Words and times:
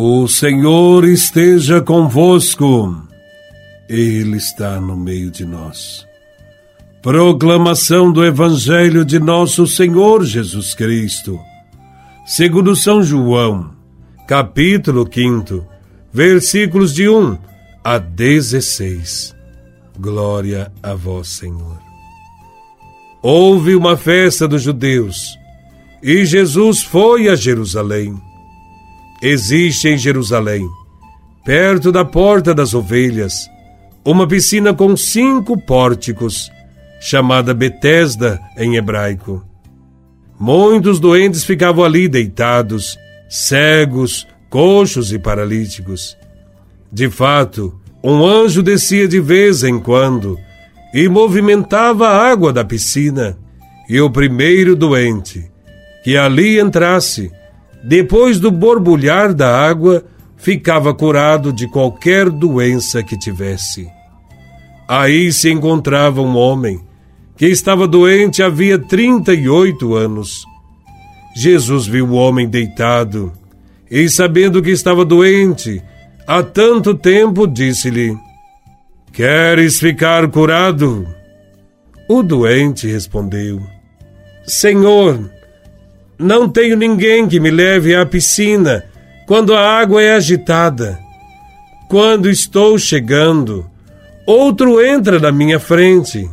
O 0.00 0.28
Senhor 0.28 1.04
esteja 1.04 1.80
convosco, 1.80 3.02
Ele 3.88 4.36
está 4.36 4.80
no 4.80 4.96
meio 4.96 5.28
de 5.28 5.44
nós. 5.44 6.06
Proclamação 7.02 8.12
do 8.12 8.24
Evangelho 8.24 9.04
de 9.04 9.18
Nosso 9.18 9.66
Senhor 9.66 10.24
Jesus 10.24 10.72
Cristo, 10.72 11.36
segundo 12.24 12.76
São 12.76 13.02
João, 13.02 13.72
capítulo 14.28 15.04
5, 15.12 15.66
versículos 16.12 16.94
de 16.94 17.08
1 17.08 17.36
a 17.82 17.98
16. 17.98 19.34
Glória 19.98 20.70
a 20.80 20.94
vós, 20.94 21.26
Senhor. 21.26 21.80
Houve 23.20 23.74
uma 23.74 23.96
festa 23.96 24.46
dos 24.46 24.62
judeus 24.62 25.36
e 26.00 26.24
Jesus 26.24 26.84
foi 26.84 27.28
a 27.28 27.34
Jerusalém. 27.34 28.27
Existe 29.20 29.88
em 29.88 29.98
Jerusalém, 29.98 30.68
perto 31.44 31.90
da 31.90 32.04
Porta 32.04 32.54
das 32.54 32.72
Ovelhas, 32.72 33.48
uma 34.04 34.28
piscina 34.28 34.72
com 34.72 34.96
cinco 34.96 35.60
pórticos, 35.60 36.50
chamada 37.00 37.52
Betesda 37.52 38.40
em 38.56 38.76
hebraico. 38.76 39.44
Muitos 40.38 41.00
doentes 41.00 41.42
ficavam 41.42 41.84
ali 41.84 42.06
deitados, 42.06 42.96
cegos, 43.28 44.26
coxos 44.48 45.12
e 45.12 45.18
paralíticos. 45.18 46.16
De 46.90 47.10
fato, 47.10 47.78
um 48.02 48.24
anjo 48.24 48.62
descia 48.62 49.08
de 49.08 49.20
vez 49.20 49.64
em 49.64 49.80
quando 49.80 50.38
e 50.94 51.08
movimentava 51.08 52.08
a 52.08 52.30
água 52.30 52.52
da 52.52 52.64
piscina, 52.64 53.36
e 53.88 54.00
o 54.00 54.08
primeiro 54.08 54.76
doente 54.76 55.50
que 56.04 56.16
ali 56.16 56.60
entrasse 56.60 57.32
depois 57.88 58.38
do 58.38 58.50
borbulhar 58.50 59.32
da 59.32 59.48
água, 59.66 60.04
ficava 60.36 60.92
curado 60.92 61.50
de 61.50 61.66
qualquer 61.66 62.28
doença 62.28 63.02
que 63.02 63.18
tivesse. 63.18 63.88
Aí 64.86 65.32
se 65.32 65.50
encontrava 65.50 66.20
um 66.20 66.36
homem 66.36 66.78
que 67.34 67.46
estava 67.46 67.88
doente 67.88 68.42
havia 68.42 68.78
38 68.78 69.94
anos. 69.94 70.44
Jesus 71.34 71.86
viu 71.86 72.08
o 72.08 72.12
homem 72.12 72.46
deitado 72.46 73.32
e, 73.90 74.06
sabendo 74.10 74.60
que 74.60 74.70
estava 74.70 75.02
doente 75.02 75.82
há 76.26 76.42
tanto 76.42 76.94
tempo, 76.94 77.46
disse-lhe: 77.46 78.14
Queres 79.14 79.80
ficar 79.80 80.28
curado? 80.28 81.08
O 82.06 82.22
doente 82.22 82.86
respondeu: 82.86 83.62
Senhor, 84.46 85.37
não 86.18 86.48
tenho 86.48 86.76
ninguém 86.76 87.28
que 87.28 87.38
me 87.38 87.50
leve 87.50 87.94
à 87.94 88.04
piscina 88.04 88.84
quando 89.26 89.54
a 89.54 89.78
água 89.78 90.02
é 90.02 90.14
agitada. 90.14 90.98
Quando 91.88 92.28
estou 92.28 92.78
chegando, 92.78 93.64
outro 94.26 94.84
entra 94.84 95.18
na 95.20 95.30
minha 95.30 95.60
frente. 95.60 96.28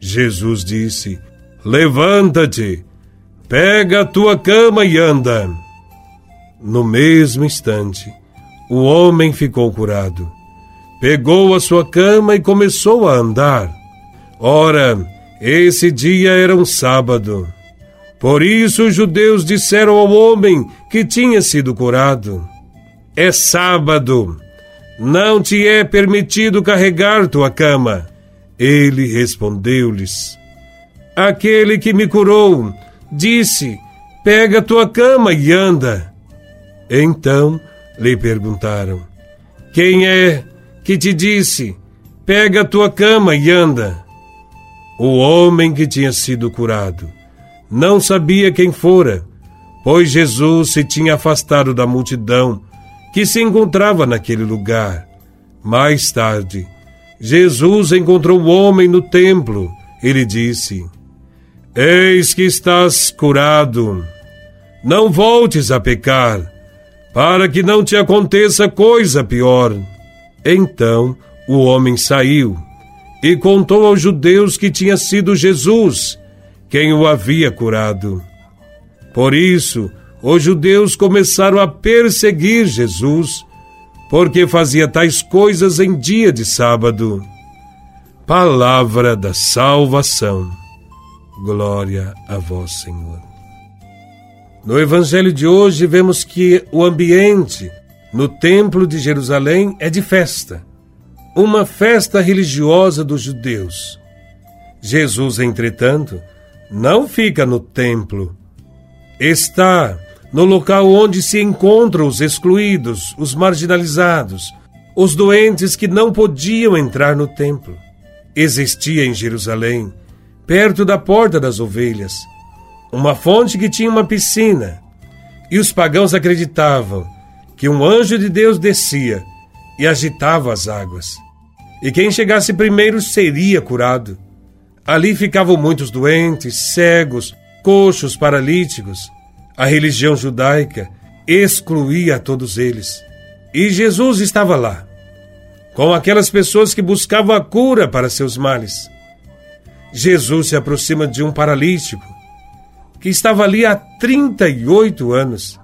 Jesus 0.00 0.64
disse: 0.64 1.18
Levanta-te, 1.64 2.84
pega 3.48 4.02
a 4.02 4.04
tua 4.04 4.38
cama 4.38 4.84
e 4.84 4.96
anda. 4.96 5.50
No 6.60 6.84
mesmo 6.84 7.44
instante, 7.44 8.12
o 8.70 8.82
homem 8.82 9.32
ficou 9.32 9.72
curado. 9.72 10.30
Pegou 11.00 11.54
a 11.54 11.60
sua 11.60 11.84
cama 11.84 12.34
e 12.34 12.40
começou 12.40 13.08
a 13.08 13.14
andar. 13.14 13.70
Ora, 14.40 14.98
esse 15.40 15.90
dia 15.90 16.30
era 16.30 16.54
um 16.54 16.64
sábado. 16.64 17.46
Por 18.18 18.42
isso 18.42 18.86
os 18.86 18.94
judeus 18.94 19.44
disseram 19.44 19.96
ao 19.96 20.10
homem 20.10 20.68
que 20.90 21.04
tinha 21.04 21.40
sido 21.40 21.74
curado: 21.74 22.46
É 23.16 23.30
sábado, 23.30 24.36
não 24.98 25.40
te 25.40 25.66
é 25.66 25.84
permitido 25.84 26.62
carregar 26.62 27.28
tua 27.28 27.50
cama. 27.50 28.08
Ele 28.58 29.06
respondeu-lhes: 29.06 30.36
Aquele 31.14 31.78
que 31.78 31.92
me 31.92 32.08
curou 32.08 32.72
disse: 33.12 33.78
Pega 34.24 34.60
tua 34.60 34.88
cama 34.88 35.32
e 35.32 35.52
anda. 35.52 36.12
Então 36.90 37.60
lhe 38.00 38.16
perguntaram: 38.16 39.00
Quem 39.72 40.08
é 40.08 40.42
que 40.82 40.98
te 40.98 41.14
disse: 41.14 41.76
Pega 42.26 42.64
tua 42.64 42.90
cama 42.90 43.36
e 43.36 43.48
anda? 43.48 44.04
O 44.98 45.18
homem 45.18 45.72
que 45.72 45.86
tinha 45.86 46.12
sido 46.12 46.50
curado 46.50 47.17
não 47.70 48.00
sabia 48.00 48.50
quem 48.50 48.72
fora, 48.72 49.24
pois 49.84 50.10
Jesus 50.10 50.72
se 50.72 50.84
tinha 50.84 51.14
afastado 51.14 51.74
da 51.74 51.86
multidão 51.86 52.62
que 53.12 53.26
se 53.26 53.42
encontrava 53.42 54.06
naquele 54.06 54.44
lugar. 54.44 55.06
Mais 55.62 56.10
tarde, 56.12 56.66
Jesus 57.20 57.92
encontrou 57.92 58.40
o 58.40 58.46
homem 58.46 58.88
no 58.88 59.02
templo 59.02 59.70
e 60.02 60.12
lhe 60.12 60.24
disse: 60.24 60.84
Eis 61.74 62.32
que 62.32 62.42
estás 62.42 63.10
curado. 63.10 64.04
Não 64.84 65.10
voltes 65.10 65.70
a 65.70 65.80
pecar, 65.80 66.40
para 67.12 67.48
que 67.48 67.62
não 67.62 67.82
te 67.82 67.96
aconteça 67.96 68.68
coisa 68.68 69.24
pior. 69.24 69.74
Então 70.44 71.16
o 71.48 71.58
homem 71.58 71.96
saiu 71.96 72.56
e 73.22 73.36
contou 73.36 73.84
aos 73.84 74.00
judeus 74.00 74.56
que 74.56 74.70
tinha 74.70 74.96
sido 74.96 75.34
Jesus 75.34 76.18
quem 76.68 76.92
o 76.92 77.06
havia 77.06 77.50
curado. 77.50 78.22
Por 79.14 79.34
isso, 79.34 79.90
os 80.22 80.42
judeus 80.42 80.94
começaram 80.94 81.58
a 81.58 81.66
perseguir 81.66 82.66
Jesus, 82.66 83.44
porque 84.10 84.46
fazia 84.46 84.88
tais 84.88 85.22
coisas 85.22 85.80
em 85.80 85.98
dia 85.98 86.32
de 86.32 86.44
sábado. 86.44 87.22
Palavra 88.26 89.16
da 89.16 89.32
salvação. 89.32 90.50
Glória 91.44 92.12
a 92.28 92.36
vós, 92.38 92.82
Senhor. 92.82 93.20
No 94.64 94.78
Evangelho 94.78 95.32
de 95.32 95.46
hoje, 95.46 95.86
vemos 95.86 96.24
que 96.24 96.64
o 96.70 96.84
ambiente 96.84 97.70
no 98.12 98.28
Templo 98.28 98.86
de 98.86 98.98
Jerusalém 98.98 99.76
é 99.78 99.88
de 99.88 100.02
festa, 100.02 100.62
uma 101.36 101.64
festa 101.64 102.20
religiosa 102.20 103.04
dos 103.04 103.22
judeus. 103.22 103.98
Jesus, 104.80 105.38
entretanto, 105.38 106.20
não 106.70 107.08
fica 107.08 107.46
no 107.46 107.58
templo. 107.58 108.36
Está 109.18 109.98
no 110.32 110.44
local 110.44 110.90
onde 110.90 111.22
se 111.22 111.40
encontram 111.40 112.06
os 112.06 112.20
excluídos, 112.20 113.14
os 113.18 113.34
marginalizados, 113.34 114.52
os 114.94 115.14
doentes 115.14 115.74
que 115.74 115.88
não 115.88 116.12
podiam 116.12 116.76
entrar 116.76 117.16
no 117.16 117.26
templo. 117.26 117.76
Existia 118.36 119.04
em 119.04 119.14
Jerusalém, 119.14 119.92
perto 120.46 120.84
da 120.84 120.98
porta 120.98 121.40
das 121.40 121.60
ovelhas, 121.60 122.12
uma 122.92 123.14
fonte 123.14 123.58
que 123.58 123.68
tinha 123.68 123.88
uma 123.88 124.04
piscina, 124.04 124.80
e 125.50 125.58
os 125.58 125.72
pagãos 125.72 126.14
acreditavam 126.14 127.06
que 127.56 127.68
um 127.68 127.84
anjo 127.84 128.18
de 128.18 128.28
Deus 128.28 128.58
descia 128.58 129.24
e 129.78 129.86
agitava 129.86 130.52
as 130.52 130.68
águas, 130.68 131.16
e 131.82 131.90
quem 131.90 132.10
chegasse 132.10 132.52
primeiro 132.52 133.00
seria 133.00 133.60
curado. 133.60 134.18
Ali 134.88 135.14
ficavam 135.14 135.54
muitos 135.54 135.90
doentes, 135.90 136.72
cegos, 136.72 137.36
coxos, 137.62 138.16
paralíticos. 138.16 139.12
A 139.54 139.66
religião 139.66 140.16
judaica 140.16 140.88
excluía 141.26 142.18
todos 142.18 142.56
eles. 142.56 143.04
E 143.52 143.68
Jesus 143.68 144.20
estava 144.20 144.56
lá, 144.56 144.86
com 145.74 145.92
aquelas 145.92 146.30
pessoas 146.30 146.72
que 146.72 146.80
buscavam 146.80 147.36
a 147.36 147.44
cura 147.44 147.86
para 147.86 148.08
seus 148.08 148.38
males. 148.38 148.88
Jesus 149.92 150.48
se 150.48 150.56
aproxima 150.56 151.06
de 151.06 151.22
um 151.22 151.30
paralítico 151.30 152.06
que 152.98 153.10
estava 153.10 153.44
ali 153.44 153.66
há 153.66 153.76
38 153.76 155.12
anos. 155.12 155.60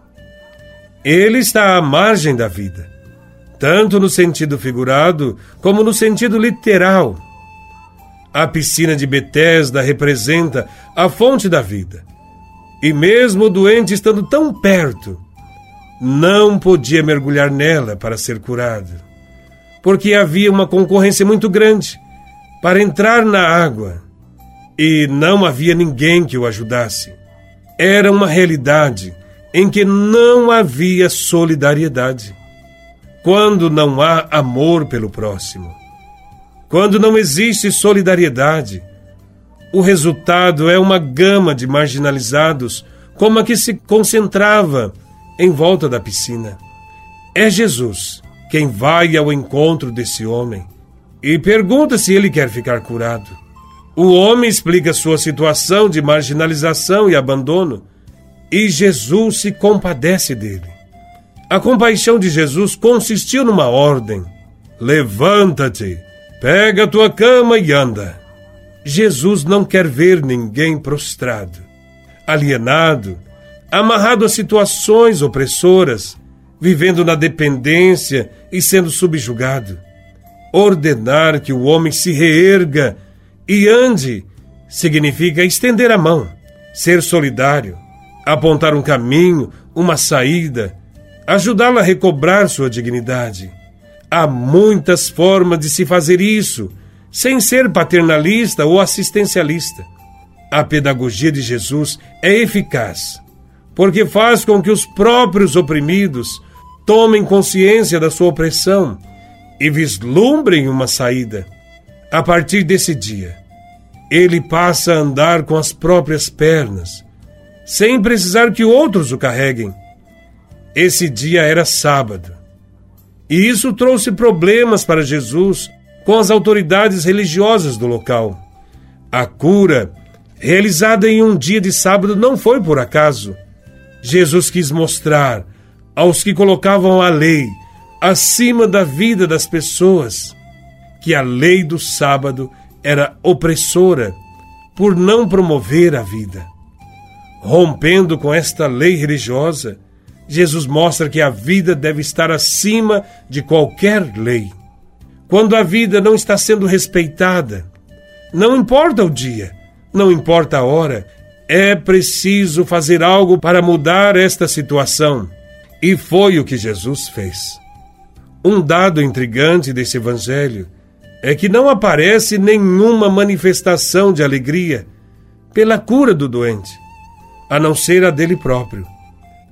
Ele 1.02 1.38
está 1.38 1.78
à 1.78 1.81
margem 1.81 2.37
da 2.37 2.46
vida, 2.46 2.90
tanto 3.58 3.98
no 3.98 4.10
sentido 4.10 4.58
figurado 4.58 5.38
como 5.62 5.82
no 5.82 5.94
sentido 5.94 6.37
literal. 6.37 7.19
A 8.34 8.48
piscina 8.48 8.96
de 8.96 9.06
Betesda 9.06 9.81
representa 9.81 10.66
a 10.96 11.08
fonte 11.08 11.48
da 11.48 11.62
vida. 11.62 12.04
E 12.82 12.92
mesmo 12.92 13.44
o 13.44 13.50
doente 13.50 13.94
estando 13.94 14.25
tão 14.25 14.52
perto, 14.52 15.16
não 16.00 16.58
podia 16.58 17.00
mergulhar 17.00 17.48
nela 17.48 17.94
para 17.94 18.19
ser 18.19 18.40
curado, 18.40 18.90
porque 19.82 20.14
havia 20.14 20.50
uma 20.50 20.66
concorrência 20.66 21.25
muito 21.25 21.48
grande 21.48 21.96
para 22.60 22.82
entrar 22.82 23.25
na 23.25 23.46
água 23.46 24.02
e 24.76 25.06
não 25.08 25.44
havia 25.44 25.75
ninguém 25.75 26.25
que 26.25 26.36
o 26.36 26.44
ajudasse. 26.44 27.14
Era 27.78 28.10
uma 28.10 28.26
realidade 28.26 29.14
em 29.52 29.70
que 29.70 29.84
não 29.84 30.50
havia 30.50 31.08
solidariedade. 31.08 32.34
Quando 33.22 33.70
não 33.70 34.02
há 34.02 34.26
amor 34.31 34.86
pelo 34.86 35.08
próximo, 35.08 35.72
quando 36.74 36.98
não 36.98 37.16
existe 37.16 37.70
solidariedade, 37.70 38.82
o 39.72 39.80
resultado 39.80 40.68
é 40.68 40.76
uma 40.76 40.98
gama 40.98 41.54
de 41.54 41.68
marginalizados, 41.68 42.84
como 43.14 43.38
a 43.38 43.44
que 43.44 43.56
se 43.56 43.74
concentrava 43.74 44.92
em 45.38 45.52
volta 45.52 45.88
da 45.88 46.00
piscina. 46.00 46.58
É 47.32 47.48
Jesus 47.48 48.20
quem 48.50 48.66
vai 48.66 49.16
ao 49.16 49.32
encontro 49.32 49.92
desse 49.92 50.26
homem 50.26 50.66
e 51.22 51.38
pergunta 51.38 51.96
se 51.96 52.12
ele 52.12 52.28
quer 52.28 52.50
ficar 52.50 52.80
curado. 52.80 53.30
O 53.94 54.12
homem 54.12 54.50
explica 54.50 54.92
sua 54.92 55.16
situação 55.16 55.88
de 55.88 56.02
marginalização 56.02 57.08
e 57.08 57.14
abandono 57.14 57.84
e 58.50 58.68
Jesus 58.68 59.42
se 59.42 59.52
compadece 59.52 60.34
dele. 60.34 60.66
A 61.48 61.60
compaixão 61.60 62.18
de 62.18 62.28
Jesus 62.28 62.74
consistiu 62.74 63.44
numa 63.44 63.68
ordem: 63.68 64.24
levanta-te, 64.80 66.02
pega 66.44 66.85
a 66.85 66.87
tua 66.87 67.08
cama 67.08 67.58
e 67.58 67.73
anda. 67.73 68.20
Jesus 68.85 69.44
não 69.44 69.64
quer 69.64 69.88
ver 69.88 70.23
ninguém 70.23 70.79
prostrado, 70.79 71.58
alienado, 72.26 73.19
amarrado 73.73 74.26
a 74.26 74.29
situações 74.29 75.23
opressoras, 75.23 76.19
vivendo 76.61 77.02
na 77.02 77.14
dependência 77.14 78.31
e 78.52 78.61
sendo 78.61 78.91
subjugado. 78.91 79.79
Ordenar 80.52 81.41
que 81.41 81.50
o 81.50 81.62
homem 81.62 81.91
se 81.91 82.12
reerga 82.12 82.94
e 83.49 83.67
ande 83.67 84.23
significa 84.69 85.43
estender 85.43 85.91
a 85.91 85.96
mão, 85.96 86.29
ser 86.75 87.02
solidário, 87.02 87.75
apontar 88.26 88.75
um 88.75 88.82
caminho, 88.82 89.50
uma 89.75 89.96
saída, 89.96 90.76
ajudá-lo 91.26 91.79
a 91.79 91.82
recobrar 91.82 92.50
sua 92.50 92.69
dignidade. 92.69 93.50
Há 94.10 94.26
muitas 94.26 95.08
formas 95.08 95.58
de 95.58 95.68
se 95.68 95.84
fazer 95.84 96.20
isso, 96.20 96.70
sem 97.10 97.40
ser 97.40 97.70
paternalista 97.70 98.64
ou 98.64 98.80
assistencialista. 98.80 99.84
A 100.50 100.62
pedagogia 100.62 101.32
de 101.32 101.40
Jesus 101.40 101.98
é 102.22 102.32
eficaz, 102.32 103.20
porque 103.74 104.06
faz 104.06 104.44
com 104.44 104.62
que 104.62 104.70
os 104.70 104.86
próprios 104.86 105.56
oprimidos 105.56 106.28
tomem 106.86 107.24
consciência 107.24 107.98
da 107.98 108.10
sua 108.10 108.28
opressão 108.28 108.98
e 109.60 109.70
vislumbrem 109.70 110.68
uma 110.68 110.86
saída. 110.86 111.46
A 112.10 112.22
partir 112.22 112.62
desse 112.62 112.94
dia, 112.94 113.36
ele 114.10 114.40
passa 114.40 114.92
a 114.92 114.98
andar 114.98 115.42
com 115.42 115.56
as 115.56 115.72
próprias 115.72 116.28
pernas, 116.28 117.04
sem 117.64 118.00
precisar 118.00 118.52
que 118.52 118.64
outros 118.64 119.10
o 119.10 119.18
carreguem. 119.18 119.74
Esse 120.74 121.08
dia 121.08 121.42
era 121.42 121.64
sábado. 121.64 122.44
E 123.28 123.48
isso 123.48 123.72
trouxe 123.72 124.12
problemas 124.12 124.84
para 124.84 125.02
Jesus 125.02 125.70
com 126.04 126.18
as 126.18 126.30
autoridades 126.30 127.04
religiosas 127.04 127.76
do 127.76 127.86
local. 127.86 128.38
A 129.10 129.26
cura, 129.26 129.92
realizada 130.38 131.08
em 131.08 131.22
um 131.22 131.36
dia 131.36 131.60
de 131.60 131.72
sábado, 131.72 132.14
não 132.14 132.36
foi 132.36 132.60
por 132.60 132.78
acaso. 132.78 133.34
Jesus 134.02 134.50
quis 134.50 134.70
mostrar 134.70 135.46
aos 135.96 136.22
que 136.22 136.34
colocavam 136.34 137.00
a 137.00 137.08
lei 137.08 137.46
acima 138.00 138.68
da 138.68 138.84
vida 138.84 139.26
das 139.26 139.46
pessoas 139.46 140.36
que 141.02 141.14
a 141.14 141.22
lei 141.22 141.64
do 141.64 141.78
sábado 141.78 142.50
era 142.82 143.16
opressora 143.22 144.14
por 144.76 144.94
não 144.94 145.26
promover 145.26 145.94
a 145.94 146.02
vida. 146.02 146.44
Rompendo 147.40 148.18
com 148.18 148.32
esta 148.32 148.66
lei 148.66 148.96
religiosa, 148.96 149.78
Jesus 150.26 150.66
mostra 150.66 151.08
que 151.08 151.20
a 151.20 151.30
vida 151.30 151.74
deve 151.74 152.00
estar 152.00 152.30
acima 152.30 153.04
de 153.28 153.42
qualquer 153.42 154.12
lei. 154.16 154.50
Quando 155.28 155.56
a 155.56 155.62
vida 155.62 156.00
não 156.00 156.14
está 156.14 156.36
sendo 156.36 156.66
respeitada, 156.66 157.66
não 158.32 158.56
importa 158.56 159.04
o 159.04 159.10
dia, 159.10 159.52
não 159.92 160.10
importa 160.10 160.58
a 160.58 160.64
hora, 160.64 161.06
é 161.48 161.74
preciso 161.74 162.64
fazer 162.64 163.02
algo 163.02 163.38
para 163.38 163.62
mudar 163.62 164.16
esta 164.16 164.48
situação. 164.48 165.28
E 165.82 165.96
foi 165.96 166.38
o 166.38 166.44
que 166.44 166.56
Jesus 166.56 167.08
fez. 167.08 167.58
Um 168.44 168.60
dado 168.60 169.02
intrigante 169.02 169.72
desse 169.72 169.96
evangelho 169.96 170.68
é 171.22 171.34
que 171.34 171.48
não 171.48 171.68
aparece 171.68 172.36
nenhuma 172.36 173.08
manifestação 173.08 174.12
de 174.12 174.22
alegria 174.22 174.86
pela 175.54 175.78
cura 175.78 176.12
do 176.12 176.28
doente, 176.28 176.70
a 177.48 177.58
não 177.58 177.74
ser 177.74 178.04
a 178.04 178.10
dele 178.10 178.36
próprio. 178.36 178.94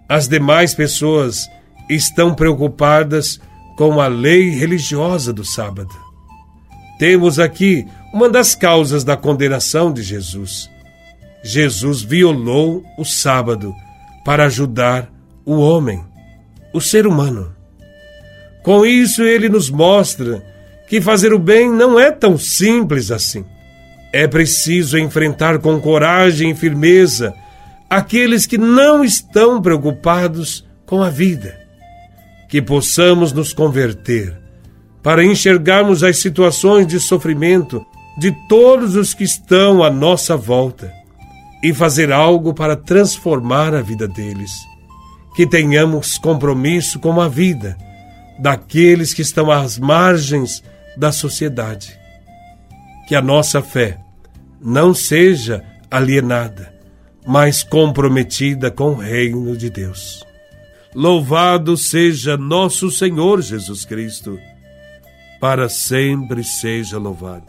As 0.09 0.29
demais 0.29 0.75
pessoas 0.75 1.49
estão 1.89 2.35
preocupadas 2.35 3.41
com 3.77 4.01
a 4.01 4.07
lei 4.07 4.51
religiosa 4.51 5.33
do 5.33 5.45
sábado. 5.45 5.95
Temos 6.99 7.39
aqui 7.39 7.87
uma 8.13 8.29
das 8.29 8.55
causas 8.55 9.05
da 9.05 9.17
condenação 9.17 9.93
de 9.93 10.03
Jesus. 10.03 10.71
Jesus 11.43 12.03
violou 12.03 12.85
o 12.99 13.05
sábado 13.05 13.75
para 14.25 14.47
ajudar 14.47 15.11
o 15.45 15.59
homem 15.59 16.05
o 16.73 16.81
ser 16.81 17.07
humano. 17.07 17.55
Com 18.63 18.87
isso, 18.87 19.23
ele 19.23 19.49
nos 19.49 19.69
mostra 19.69 20.43
que 20.89 21.01
fazer 21.01 21.33
o 21.33 21.39
bem 21.39 21.71
não 21.71 21.99
é 21.99 22.11
tão 22.11 22.39
simples 22.39 23.11
assim. 23.11 23.45
É 24.13 24.27
preciso 24.27 24.99
enfrentar 24.99 25.59
com 25.59 25.81
coragem 25.81 26.51
e 26.51 26.55
firmeza 26.55 27.35
aqueles 27.93 28.47
que 28.47 28.57
não 28.57 29.05
estão 29.05 29.61
preocupados 29.61 30.67
com 30.87 31.03
a 31.03 31.11
vida. 31.11 31.61
Que 32.49 32.63
possamos 32.63 33.33
nos 33.33 33.53
converter 33.53 34.35
para 35.03 35.23
enxergarmos 35.23 36.03
as 36.03 36.19
situações 36.19 36.87
de 36.87 36.99
sofrimento 36.99 37.85
de 38.17 38.33
todos 38.49 38.95
os 38.97 39.13
que 39.13 39.25
estão 39.25 39.83
à 39.83 39.91
nossa 39.91 40.37
volta 40.37 40.91
e 41.63 41.75
fazer 41.75 42.11
algo 42.11 42.55
para 42.55 42.77
transformar 42.77 43.75
a 43.75 43.83
vida 43.83 44.09
deles 44.09 44.53
que 45.35 45.47
tenhamos 45.47 46.17
compromisso 46.17 46.99
com 46.99 47.21
a 47.21 47.29
vida 47.29 47.77
daqueles 48.39 49.13
que 49.13 49.23
estão 49.23 49.51
às 49.51 49.79
margens 49.79 50.63
da 50.97 51.13
sociedade. 51.13 51.99
Que 53.07 53.15
a 53.15 53.21
nossa 53.21 53.61
fé 53.61 53.99
não 54.61 54.95
seja 54.95 55.63
alienada, 55.91 56.72
mas 57.27 57.63
comprometida 57.63 58.71
com 58.71 58.93
o 58.93 58.97
reino 58.97 59.57
de 59.57 59.71
Deus. 59.71 60.25
Louvado 60.95 61.77
seja 61.77 62.37
nosso 62.37 62.91
Senhor 62.91 63.41
Jesus 63.41 63.85
Cristo, 63.85 64.39
para 65.41 65.69
sempre 65.69 66.45
seja 66.45 66.99
louvado. 66.99 67.47